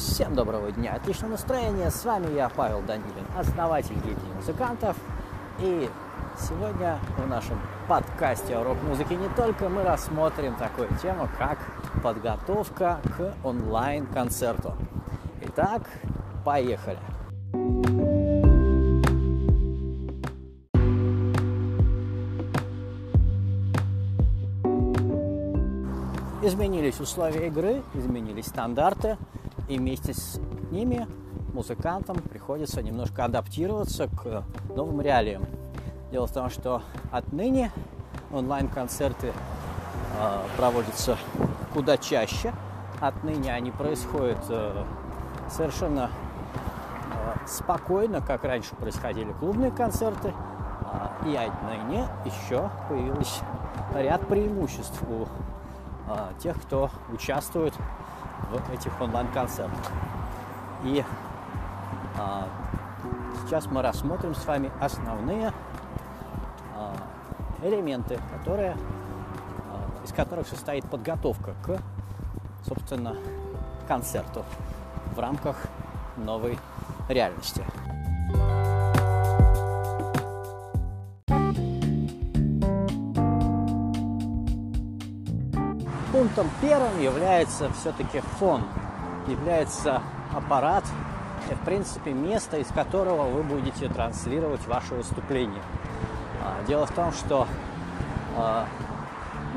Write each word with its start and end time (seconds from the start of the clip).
Всем 0.00 0.34
доброго 0.34 0.72
дня, 0.72 0.94
отличного 0.94 1.32
настроения. 1.32 1.90
С 1.90 2.06
вами 2.06 2.34
я, 2.34 2.48
Павел 2.48 2.80
Данилин, 2.80 3.26
основатель 3.36 3.96
гильдии 3.96 4.34
музыкантов. 4.34 4.96
И 5.58 5.90
сегодня 6.38 6.98
в 7.18 7.28
нашем 7.28 7.60
подкасте 7.86 8.56
о 8.56 8.64
рок-музыке 8.64 9.14
не 9.14 9.28
только 9.36 9.68
мы 9.68 9.82
рассмотрим 9.82 10.56
такую 10.56 10.88
тему, 11.02 11.28
как 11.38 11.58
подготовка 12.02 12.98
к 13.14 13.34
онлайн-концерту. 13.44 14.74
Итак, 15.42 15.82
поехали. 16.46 16.98
Изменились 26.42 26.98
условия 27.00 27.48
игры, 27.48 27.82
изменились 27.92 28.46
стандарты, 28.46 29.18
и 29.70 29.78
вместе 29.78 30.12
с 30.12 30.40
ними 30.72 31.06
музыкантам 31.54 32.16
приходится 32.16 32.82
немножко 32.82 33.24
адаптироваться 33.24 34.08
к 34.08 34.44
новым 34.74 35.00
реалиям. 35.00 35.46
Дело 36.10 36.26
в 36.26 36.32
том, 36.32 36.50
что 36.50 36.82
отныне 37.12 37.70
онлайн-концерты 38.32 39.28
э, 39.28 39.32
проводятся 40.56 41.16
куда 41.72 41.96
чаще. 41.96 42.52
Отныне 43.00 43.54
они 43.54 43.70
происходят 43.70 44.44
э, 44.48 44.84
совершенно 45.48 46.10
э, 47.12 47.46
спокойно, 47.46 48.20
как 48.20 48.42
раньше 48.42 48.74
происходили 48.74 49.30
клубные 49.38 49.70
концерты. 49.70 50.34
Э, 50.82 51.28
и 51.28 51.36
отныне 51.36 52.08
еще 52.24 52.70
появилось 52.88 53.38
ряд 53.94 54.26
преимуществ 54.26 55.00
у 55.08 55.26
а, 56.08 56.32
тех, 56.40 56.60
кто 56.60 56.90
участвует 57.12 57.72
в 58.50 58.72
этих 58.72 59.00
онлайн-концертах. 59.00 59.92
И 60.84 61.04
а, 62.18 62.48
сейчас 63.44 63.66
мы 63.66 63.82
рассмотрим 63.82 64.34
с 64.34 64.44
вами 64.46 64.70
основные 64.80 65.52
а, 66.76 66.94
элементы, 67.62 68.18
которые, 68.32 68.76
а, 69.68 70.04
из 70.04 70.12
которых 70.12 70.46
состоит 70.48 70.84
подготовка 70.88 71.54
к, 71.62 71.78
собственно, 72.66 73.16
концерту 73.86 74.44
в 75.14 75.18
рамках 75.18 75.56
новой 76.16 76.58
реальности. 77.08 77.64
Пунктом 86.30 86.50
первым 86.60 87.00
является 87.00 87.72
все-таки 87.72 88.20
фон, 88.20 88.62
является 89.26 90.00
аппарат, 90.32 90.84
и, 91.50 91.54
в 91.54 91.60
принципе, 91.62 92.12
место, 92.12 92.58
из 92.58 92.68
которого 92.68 93.28
вы 93.28 93.42
будете 93.42 93.88
транслировать 93.88 94.64
ваше 94.68 94.94
выступление. 94.94 95.60
А, 96.40 96.64
дело 96.68 96.86
в 96.86 96.92
том, 96.92 97.10
что 97.10 97.48
э, 98.36 98.64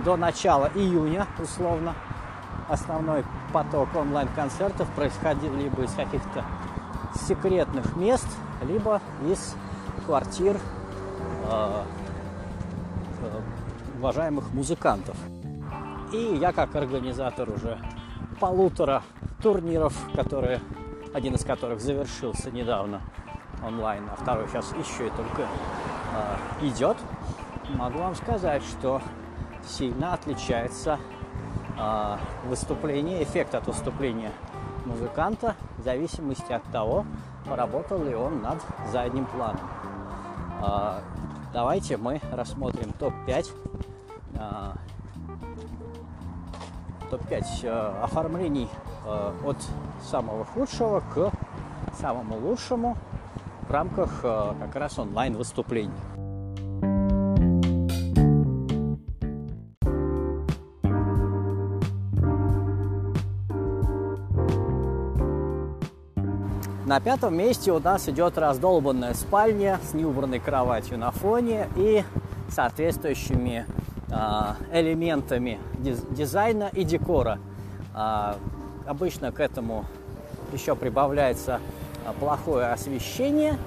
до 0.04 0.18
начала 0.18 0.72
июня, 0.74 1.28
условно, 1.38 1.94
основной 2.68 3.24
поток 3.52 3.96
онлайн-концертов 3.96 4.90
происходил 4.96 5.56
либо 5.56 5.84
из 5.84 5.94
каких-то 5.94 6.44
секретных 7.28 7.96
мест, 7.96 8.28
либо 8.64 9.00
из 9.28 9.56
квартир 10.08 10.58
э, 11.52 11.84
уважаемых 14.00 14.52
музыкантов. 14.54 15.16
И 16.14 16.38
я 16.39 16.53
как 16.53 16.75
организатор 16.75 17.50
уже 17.50 17.80
полутора 18.39 19.02
турниров, 19.42 19.95
которые, 20.14 20.61
один 21.11 21.33
из 21.33 21.44
которых 21.44 21.81
завершился 21.81 22.52
недавно 22.52 23.02
онлайн, 23.65 24.04
а 24.11 24.15
второй 24.15 24.48
сейчас 24.48 24.71
еще 24.73 25.08
и 25.08 25.10
только 25.10 25.42
э, 25.42 26.67
идет, 26.67 26.98
могу 27.70 27.98
вам 27.98 28.14
сказать, 28.14 28.61
что 28.61 29.02
сильно 29.65 30.14
отличается 30.14 30.99
э, 31.80 32.17
выступление, 32.45 33.23
эффект 33.23 33.55
от 33.55 33.65
выступления 33.65 34.32
музыканта 34.86 35.55
в 35.80 35.83
зависимости 35.83 36.52
от 36.52 36.64
того, 36.65 37.05
поработал 37.49 38.04
ли 38.04 38.14
он 38.14 38.39
над 38.39 38.61
задним 38.92 39.26
планом. 39.26 39.67
Э, 40.61 40.99
давайте 41.52 41.98
мы 41.98 42.21
рассмотрим 42.32 42.93
топ-5 42.99 43.49
э, 44.36 44.73
топ-5 47.14 47.46
э, 47.64 48.04
оформлений 48.04 48.68
э, 49.06 49.32
от 49.46 49.58
самого 50.10 50.46
худшего 50.46 51.04
к 51.14 51.32
самому 52.02 52.40
лучшему 52.40 52.98
в 53.68 53.72
рамках 53.72 54.22
э, 54.24 54.54
как 54.60 54.76
раз 54.76 54.98
онлайн 54.98 55.36
выступлений. 55.36 55.92
На 66.88 67.00
пятом 67.00 67.36
месте 67.38 67.72
у 67.72 67.80
нас 67.80 68.10
идет 68.10 68.40
раздолбанная 68.40 69.14
спальня 69.14 69.80
с 69.88 69.94
неубранной 69.94 70.40
кроватью 70.40 70.98
на 70.98 71.12
фоне 71.12 71.68
и 71.76 72.04
соответствующими 72.50 73.68
элементами 74.72 75.60
дизайна 75.80 76.70
и 76.74 76.84
декора. 76.84 77.40
А, 77.96 78.38
обычно 78.88 79.32
к 79.32 79.40
этому 79.40 79.86
еще 80.52 80.76
прибавляется 80.76 81.60
а, 82.06 82.14
плохое 82.14 82.68
освещение 82.68 83.58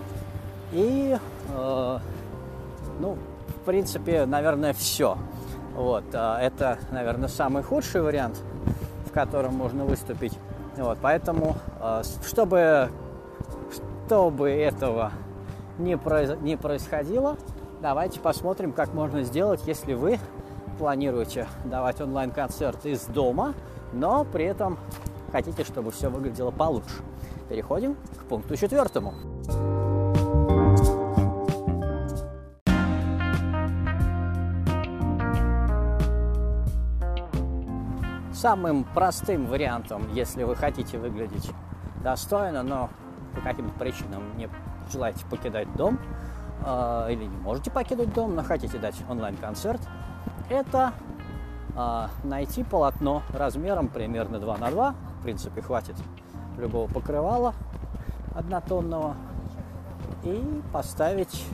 и, 0.72 1.16
ну, 1.48 3.18
в 3.48 3.64
принципе, 3.64 4.26
наверное, 4.26 4.72
все. 4.72 5.16
Вот, 5.74 6.04
это, 6.08 6.78
наверное, 6.90 7.28
самый 7.28 7.62
худший 7.62 8.02
вариант, 8.02 8.42
в 9.06 9.12
котором 9.12 9.54
можно 9.54 9.84
выступить. 9.84 10.32
Вот, 10.76 10.98
поэтому, 11.00 11.56
чтобы, 12.26 12.90
чтобы 14.06 14.50
этого 14.50 15.12
не, 15.78 15.96
произ... 15.96 16.36
не 16.40 16.56
происходило, 16.56 17.36
давайте 17.80 18.20
посмотрим, 18.20 18.72
как 18.72 18.94
можно 18.94 19.22
сделать, 19.22 19.60
если 19.66 19.94
вы 19.94 20.18
планируете 20.78 21.46
давать 21.64 22.00
онлайн-концерт 22.00 22.84
из 22.86 23.04
дома, 23.06 23.54
но 23.92 24.24
при 24.24 24.44
этом 24.44 24.78
хотите, 25.32 25.64
чтобы 25.64 25.90
все 25.90 26.10
выглядело 26.10 26.50
получше. 26.50 27.02
Переходим 27.48 27.96
к 28.18 28.24
пункту 28.24 28.56
четвертому. 28.56 29.14
Самым 38.32 38.84
простым 38.84 39.46
вариантом, 39.46 40.12
если 40.12 40.44
вы 40.44 40.54
хотите 40.54 40.98
выглядеть 40.98 41.50
достойно, 42.04 42.62
но 42.62 42.90
по 43.34 43.40
каким-то 43.40 43.76
причинам 43.78 44.36
не 44.36 44.48
желаете 44.92 45.24
покидать 45.26 45.74
дом, 45.74 45.98
э, 46.66 47.12
или 47.12 47.24
не 47.24 47.36
можете 47.38 47.70
покинуть 47.70 48.12
дом, 48.12 48.34
но 48.34 48.42
хотите 48.42 48.78
дать 48.78 48.96
онлайн-концерт, 49.08 49.80
это 50.50 50.92
э, 51.76 52.06
найти 52.24 52.64
полотно 52.64 53.22
размером 53.32 53.88
примерно 53.88 54.38
2 54.38 54.58
на 54.58 54.70
2, 54.70 54.94
в 55.20 55.22
принципе, 55.22 55.62
хватит 55.62 55.96
любого 56.58 56.88
покрывала 56.88 57.54
однотонного, 58.34 59.14
и 60.24 60.62
поставить 60.72 61.46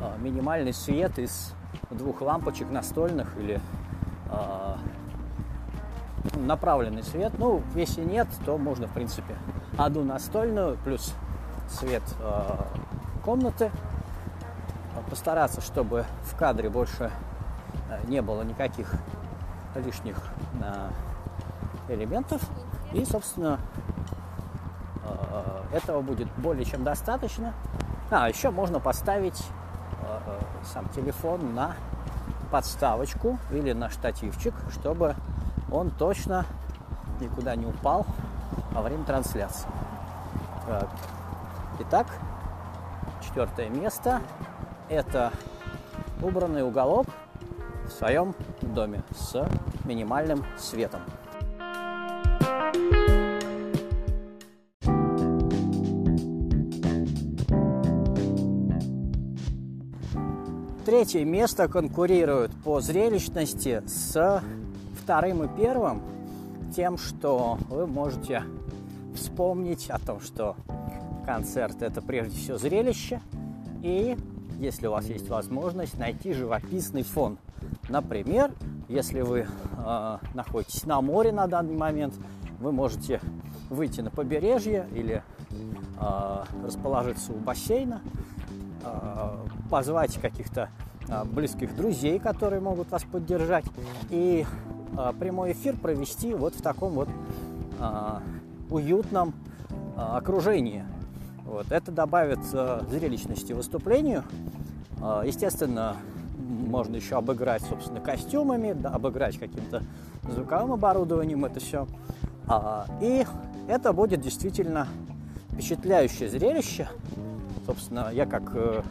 э, 0.00 0.18
минимальный 0.18 0.72
свет 0.72 1.18
из 1.18 1.54
двух 1.90 2.22
лампочек 2.22 2.70
настольных 2.70 3.36
или 3.36 3.60
направленный 6.36 7.02
свет. 7.02 7.32
Ну, 7.38 7.62
если 7.74 8.04
нет, 8.04 8.28
то 8.44 8.58
можно, 8.58 8.86
в 8.86 8.92
принципе, 8.92 9.36
одну 9.76 10.04
настольную 10.04 10.76
плюс 10.84 11.14
свет 11.68 12.02
э, 12.20 12.56
комнаты. 13.24 13.70
Постараться, 15.10 15.60
чтобы 15.60 16.06
в 16.22 16.36
кадре 16.36 16.70
больше 16.70 17.10
не 18.06 18.22
было 18.22 18.42
никаких 18.42 18.92
лишних 19.74 20.16
э, 20.62 20.90
элементов. 21.88 22.42
И, 22.92 23.04
собственно, 23.04 23.58
э, 25.04 25.62
этого 25.76 26.00
будет 26.02 26.28
более 26.36 26.64
чем 26.64 26.84
достаточно. 26.84 27.54
А, 28.10 28.28
еще 28.28 28.50
можно 28.50 28.80
поставить 28.80 29.40
э, 30.02 30.40
сам 30.64 30.88
телефон 30.90 31.54
на 31.54 31.74
подставочку 32.50 33.38
или 33.50 33.72
на 33.72 33.90
штативчик, 33.90 34.54
чтобы 34.70 35.14
он 35.70 35.90
точно 35.90 36.44
никуда 37.20 37.54
не 37.54 37.66
упал 37.66 38.06
во 38.72 38.82
время 38.82 39.04
трансляции. 39.04 39.68
Итак, 41.80 42.06
четвертое 43.22 43.68
место– 43.68 44.20
это 44.90 45.32
убранный 46.20 46.64
уголок 46.64 47.06
в 47.86 47.90
своем 47.90 48.34
доме 48.60 49.02
с 49.16 49.48
минимальным 49.84 50.44
светом. 50.58 51.00
Третье 60.84 61.24
место 61.24 61.68
конкурирует 61.68 62.50
по 62.64 62.80
зрелищности 62.80 63.82
с 63.86 64.42
вторым 65.00 65.44
и 65.44 65.56
первым 65.56 66.02
тем, 66.74 66.98
что 66.98 67.58
вы 67.68 67.86
можете 67.86 68.42
вспомнить 69.14 69.88
о 69.88 70.00
том, 70.00 70.20
что 70.20 70.56
концерт 71.24 71.80
это 71.80 72.02
прежде 72.02 72.36
всего 72.36 72.58
зрелище, 72.58 73.20
и 73.82 74.16
если 74.60 74.86
у 74.86 74.90
вас 74.90 75.06
есть 75.06 75.28
возможность, 75.28 75.98
найти 75.98 76.34
живописный 76.34 77.02
фон. 77.02 77.38
Например, 77.88 78.52
если 78.88 79.22
вы 79.22 79.46
э, 79.46 80.18
находитесь 80.34 80.84
на 80.84 81.00
море 81.00 81.32
на 81.32 81.46
данный 81.46 81.76
момент, 81.76 82.14
вы 82.60 82.70
можете 82.70 83.20
выйти 83.70 84.02
на 84.02 84.10
побережье 84.10 84.86
или 84.94 85.22
э, 85.98 86.44
расположиться 86.64 87.32
у 87.32 87.36
бассейна, 87.36 88.02
э, 88.84 89.46
позвать 89.70 90.20
каких-то 90.20 90.68
э, 91.08 91.24
близких 91.24 91.74
друзей, 91.74 92.18
которые 92.18 92.60
могут 92.60 92.90
вас 92.90 93.04
поддержать, 93.04 93.64
и 94.10 94.44
э, 94.96 95.12
прямой 95.18 95.52
эфир 95.52 95.76
провести 95.76 96.34
вот 96.34 96.54
в 96.54 96.60
таком 96.60 96.92
вот 96.92 97.08
э, 97.78 98.18
уютном 98.68 99.32
э, 99.96 100.00
окружении. 100.00 100.84
Вот. 101.50 101.72
Это 101.72 101.90
добавит 101.90 102.38
зрелищности 102.44 103.52
выступлению. 103.52 104.22
Э, 105.02 105.22
естественно, 105.26 105.96
можно 106.38 106.94
еще 106.94 107.16
обыграть, 107.16 107.62
собственно, 107.62 108.00
костюмами, 108.00 108.72
да, 108.72 108.90
обыграть 108.90 109.36
каким-то 109.36 109.82
звуковым 110.22 110.74
оборудованием 110.74 111.44
это 111.44 111.58
все. 111.58 111.88
А, 112.46 112.86
и 113.00 113.26
это 113.66 113.92
будет 113.92 114.20
действительно 114.20 114.86
впечатляющее 115.52 116.28
зрелище. 116.28 116.88
Собственно, 117.66 118.10
я 118.12 118.26
как 118.26 118.54
э, 118.54 118.82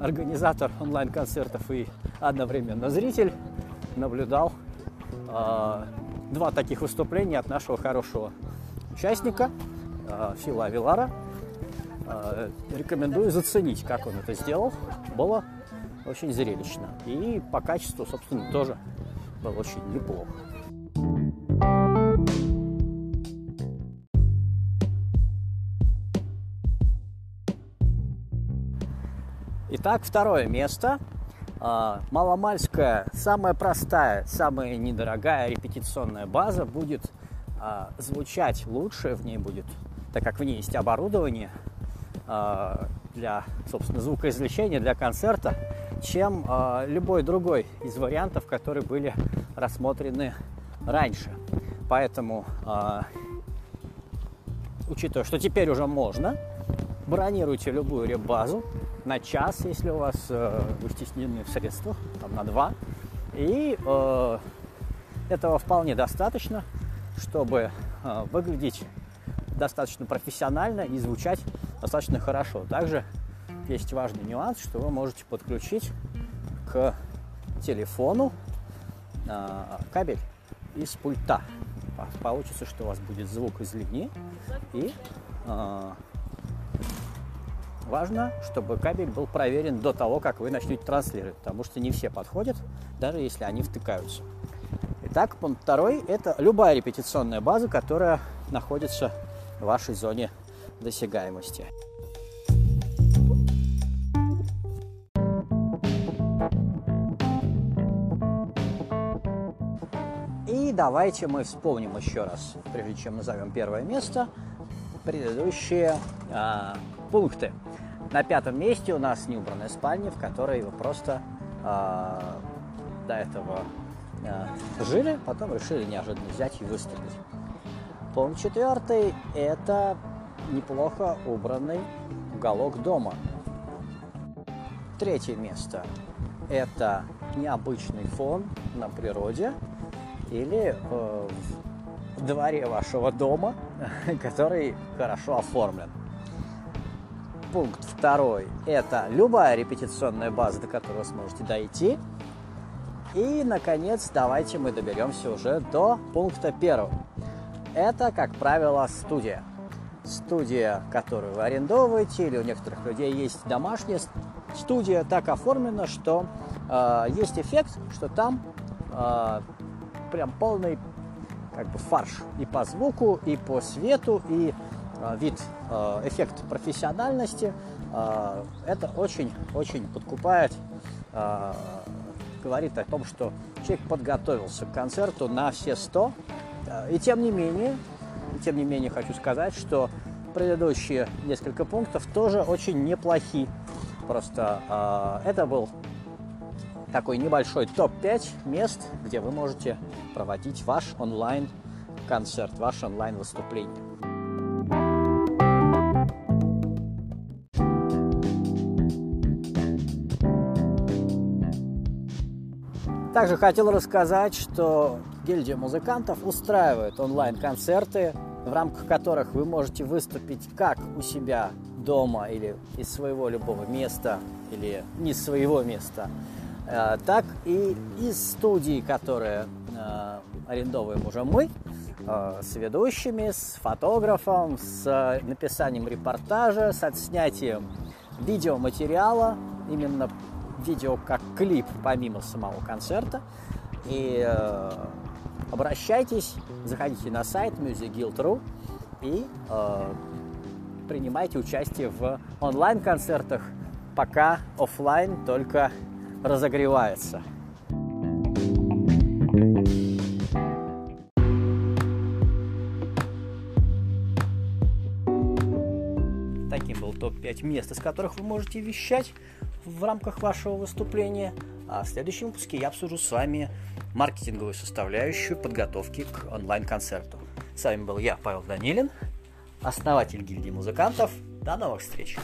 организатор 0.00 0.72
онлайн-концертов 0.80 1.70
и 1.70 1.86
одновременно 2.18 2.88
зритель 2.88 3.34
наблюдал 3.96 4.54
э, 5.28 5.84
два 6.32 6.50
таких 6.50 6.80
выступления 6.80 7.38
от 7.38 7.46
нашего 7.46 7.76
хорошего 7.76 8.32
участника 8.94 9.50
Фила 10.38 10.66
Авилара. 10.66 11.10
Э, 12.06 12.50
рекомендую 12.74 13.30
заценить, 13.30 13.84
как 13.84 14.06
он 14.06 14.14
это 14.16 14.34
сделал. 14.34 14.72
Было 15.16 15.44
очень 16.04 16.32
зрелищно. 16.32 16.88
И 17.06 17.40
по 17.52 17.60
качеству, 17.60 18.04
собственно, 18.04 18.50
тоже 18.50 18.76
было 19.42 19.52
очень 19.52 19.80
неплохо. 19.92 20.30
Итак, 29.70 30.02
второе 30.02 30.46
место. 30.46 30.98
А, 31.60 32.00
маломальская, 32.10 33.06
самая 33.12 33.54
простая, 33.54 34.24
самая 34.26 34.76
недорогая 34.76 35.48
репетиционная 35.48 36.26
база 36.26 36.64
будет 36.64 37.12
звучать 37.98 38.66
лучше, 38.66 39.14
в 39.14 39.26
ней 39.26 39.36
будет, 39.36 39.66
так 40.12 40.22
как 40.22 40.38
в 40.38 40.44
ней 40.44 40.56
есть 40.56 40.74
оборудование 40.74 41.50
а, 42.26 42.88
для, 43.14 43.44
собственно, 43.70 44.00
звукоизвлечения, 44.00 44.80
для 44.80 44.94
концерта, 44.94 45.54
чем 46.02 46.46
любой 46.86 47.22
другой 47.22 47.66
из 47.84 47.98
вариантов, 47.98 48.46
которые 48.46 48.82
были 48.82 49.12
рассмотрены 49.54 50.32
раньше. 50.86 51.30
Поэтому, 51.90 52.46
учитывая, 54.88 55.24
что 55.24 55.38
теперь 55.38 55.68
уже 55.68 55.86
можно, 55.86 56.36
бронируйте 57.06 57.70
любую 57.70 58.08
реп-базу, 58.08 58.64
на 59.04 59.18
час, 59.18 59.64
если 59.64 59.90
у 59.90 59.98
вас 59.98 60.26
э, 60.28 60.62
вы 60.80 60.90
стеснены 60.90 61.44
в 61.44 61.48
средствах, 61.48 61.96
там, 62.20 62.34
на 62.34 62.44
два. 62.44 62.74
И 63.34 63.76
э, 63.84 64.38
этого 65.28 65.58
вполне 65.58 65.94
достаточно, 65.94 66.64
чтобы 67.18 67.70
э, 68.04 68.26
выглядеть 68.30 68.84
достаточно 69.60 70.06
профессионально 70.06 70.80
и 70.80 70.98
звучать 70.98 71.38
достаточно 71.80 72.18
хорошо. 72.18 72.64
Также 72.68 73.04
есть 73.68 73.92
важный 73.92 74.24
нюанс, 74.24 74.58
что 74.58 74.80
вы 74.80 74.90
можете 74.90 75.24
подключить 75.26 75.92
к 76.72 76.94
телефону 77.62 78.32
э, 79.28 79.78
кабель 79.92 80.18
из 80.74 80.90
пульта. 80.96 81.42
Получится, 82.22 82.64
что 82.64 82.84
у 82.84 82.86
вас 82.86 82.98
будет 82.98 83.28
звук 83.28 83.60
из 83.60 83.74
линии 83.74 84.10
и 84.72 84.92
э, 85.46 85.92
Важно, 87.90 88.32
чтобы 88.44 88.76
кабель 88.76 89.10
был 89.10 89.26
проверен 89.26 89.80
до 89.80 89.92
того, 89.92 90.20
как 90.20 90.38
вы 90.38 90.52
начнете 90.52 90.80
транслировать, 90.84 91.34
потому 91.38 91.64
что 91.64 91.80
не 91.80 91.90
все 91.90 92.08
подходят, 92.08 92.56
даже 93.00 93.18
если 93.18 93.42
они 93.42 93.62
втыкаются. 93.62 94.22
Итак, 95.06 95.34
пункт 95.34 95.60
второй– 95.60 96.00
это 96.06 96.36
любая 96.38 96.76
репетиционная 96.76 97.40
база, 97.40 97.66
которая 97.66 98.20
находится 98.52 99.10
вашей 99.60 99.94
зоне 99.94 100.30
досягаемости. 100.80 101.66
И 110.46 110.72
давайте 110.72 111.26
мы 111.26 111.44
вспомним 111.44 111.96
еще 111.96 112.24
раз, 112.24 112.54
прежде 112.72 112.94
чем 112.94 113.16
назовем 113.16 113.50
первое 113.50 113.82
место, 113.82 114.28
предыдущие 115.04 115.96
а, 116.32 116.76
пункты. 117.10 117.52
На 118.12 118.24
пятом 118.24 118.58
месте 118.58 118.92
у 118.92 118.98
нас 118.98 119.28
неубранная 119.28 119.68
спальня, 119.68 120.10
в 120.10 120.18
которой 120.18 120.62
вы 120.62 120.72
просто 120.72 121.22
э, 121.64 122.20
до 123.06 123.14
этого 123.14 123.60
э, 124.24 124.84
жили, 124.84 125.16
потом 125.26 125.54
решили 125.54 125.84
неожиданно 125.84 126.28
взять 126.30 126.60
и 126.60 126.64
выступить. 126.64 127.12
Пункт 128.14 128.40
четвертый– 128.40 129.14
это 129.36 129.96
неплохо 130.50 131.16
убранный 131.26 131.78
уголок 132.34 132.82
дома. 132.82 133.14
Третье 134.98 135.36
место– 135.36 135.86
это 136.50 137.04
необычный 137.36 138.02
фон 138.02 138.46
на 138.74 138.88
природе 138.88 139.52
или 140.32 140.74
э, 140.90 141.28
в 142.16 142.26
дворе 142.26 142.66
вашего 142.66 143.12
дома, 143.12 143.54
который 144.22 144.74
хорошо 144.96 145.38
оформлен. 145.38 145.88
Пункт 147.52 147.84
второй– 147.84 148.48
это 148.66 149.06
любая 149.08 149.54
репетиционная 149.54 150.32
база, 150.32 150.60
до 150.60 150.66
которой 150.66 150.98
вы 150.98 151.04
сможете 151.04 151.44
дойти. 151.44 151.96
И, 153.14 153.44
наконец, 153.44 154.10
давайте 154.12 154.58
мы 154.58 154.72
доберемся 154.72 155.30
уже 155.30 155.60
до 155.60 156.00
пункта 156.12 156.50
первого. 156.50 156.90
Это, 157.74 158.12
как 158.12 158.34
правило, 158.34 158.86
студия. 158.88 159.42
Студия, 160.04 160.82
которую 160.90 161.34
вы 161.34 161.42
арендовываете, 161.42 162.26
или 162.26 162.38
у 162.38 162.42
некоторых 162.42 162.84
людей 162.84 163.12
есть 163.12 163.46
домашняя 163.46 164.00
студия, 164.54 165.04
так 165.04 165.28
оформлена, 165.28 165.86
что 165.86 166.26
э, 166.68 167.06
есть 167.10 167.38
эффект, 167.38 167.78
что 167.92 168.08
там 168.08 168.42
э, 168.92 169.40
прям 170.10 170.32
полный 170.32 170.78
как 171.54 171.68
бы 171.68 171.78
фарш 171.78 172.22
и 172.38 172.46
по 172.46 172.64
звуку, 172.64 173.20
и 173.26 173.36
по 173.36 173.60
свету, 173.60 174.22
и 174.28 174.54
Э, 175.00 175.16
вид, 175.16 175.40
э, 175.70 176.02
эффект 176.04 176.42
профессиональности, 176.48 177.52
э, 177.92 178.44
это 178.66 178.90
очень-очень 178.96 179.88
подкупает, 179.88 180.52
говорит 182.44 182.78
о 182.78 182.84
том, 182.84 183.04
что 183.04 183.32
человек 183.66 183.80
подготовился 183.88 184.64
к 184.64 184.72
концерту 184.72 185.28
на 185.28 185.50
все 185.50 185.74
100. 185.74 186.12
И 186.90 186.98
тем 186.98 187.22
не 187.22 187.30
менее, 187.30 187.76
тем 188.44 188.56
не 188.56 188.64
менее 188.64 188.90
хочу 188.90 189.12
сказать, 189.14 189.54
что 189.54 189.90
предыдущие 190.34 191.08
несколько 191.24 191.64
пунктов 191.64 192.06
тоже 192.12 192.42
очень 192.42 192.84
неплохи. 192.84 193.48
Просто 194.06 195.20
это 195.24 195.46
был 195.46 195.68
такой 196.92 197.18
небольшой 197.18 197.66
топ-5 197.66 198.48
мест, 198.48 198.88
где 199.04 199.20
вы 199.20 199.30
можете 199.30 199.76
проводить 200.14 200.64
ваш 200.64 200.94
онлайн-концерт, 200.98 202.58
ваше 202.58 202.86
онлайн-выступление. 202.86 203.76
Также 213.12 213.36
хотел 213.36 213.70
рассказать, 213.70 214.34
что 214.34 215.00
гильдия 215.30 215.56
музыкантов 215.56 216.18
устраивает 216.24 216.98
онлайн-концерты, 216.98 218.14
в 218.44 218.52
рамках 218.52 218.84
которых 218.88 219.32
вы 219.32 219.44
можете 219.44 219.84
выступить 219.84 220.48
как 220.56 220.76
у 220.98 221.02
себя 221.02 221.52
дома 221.78 222.28
или 222.30 222.56
из 222.76 222.92
своего 222.92 223.28
любого 223.28 223.64
места, 223.64 224.18
или 224.50 224.82
не 224.98 225.14
своего 225.14 225.62
места, 225.62 226.10
э, 226.66 226.98
так 227.06 227.24
и 227.44 227.76
из 228.00 228.32
студии, 228.32 228.80
которые 228.80 229.46
э, 229.76 230.18
арендовываем 230.48 231.06
уже 231.06 231.22
мы, 231.22 231.48
э, 232.00 232.40
с 232.42 232.56
ведущими, 232.56 233.30
с 233.30 233.56
фотографом, 233.62 234.58
с 234.58 235.20
написанием 235.22 235.86
репортажа, 235.86 236.72
с 236.72 236.82
отснятием 236.82 237.70
видеоматериала 238.18 239.36
именно 239.70 240.10
видео 240.66 240.98
как 241.06 241.20
клип 241.36 241.66
помимо 241.84 242.20
самого 242.20 242.60
концерта. 242.66 243.20
И 243.86 244.26
обращайтесь, 245.52 246.34
заходите 246.64 247.10
на 247.10 247.24
сайт 247.24 247.54
musicguild.ru 247.54 248.40
и 249.02 249.26
э, 249.48 249.94
принимайте 250.88 251.38
участие 251.38 251.88
в 251.88 252.20
онлайн-концертах, 252.40 253.42
пока 253.96 254.40
офлайн 254.58 255.24
только 255.24 255.70
разогревается. 256.22 257.22
Таким 266.50 266.80
был 266.80 266.92
топ-5 266.92 267.46
мест, 267.46 267.70
из 267.70 267.78
которых 267.78 268.16
вы 268.18 268.24
можете 268.24 268.60
вещать 268.60 269.12
в 269.64 269.84
рамках 269.84 270.20
вашего 270.22 270.56
выступления. 270.56 271.32
А 271.72 271.84
в 271.84 271.88
следующем 271.88 272.26
выпуске 272.26 272.56
я 272.58 272.66
обсужу 272.66 272.98
с 272.98 273.12
вами 273.12 273.48
маркетинговую 273.94 274.54
составляющую 274.54 275.38
подготовки 275.38 276.04
к 276.04 276.26
онлайн-концерту. 276.32 277.20
С 277.54 277.62
вами 277.62 277.84
был 277.84 277.98
я, 277.98 278.16
Павел 278.16 278.42
Данилин, 278.42 278.90
основатель 279.62 280.20
гильдии 280.22 280.50
музыкантов. 280.50 281.12
До 281.42 281.56
новых 281.56 281.80
встреч! 281.82 282.16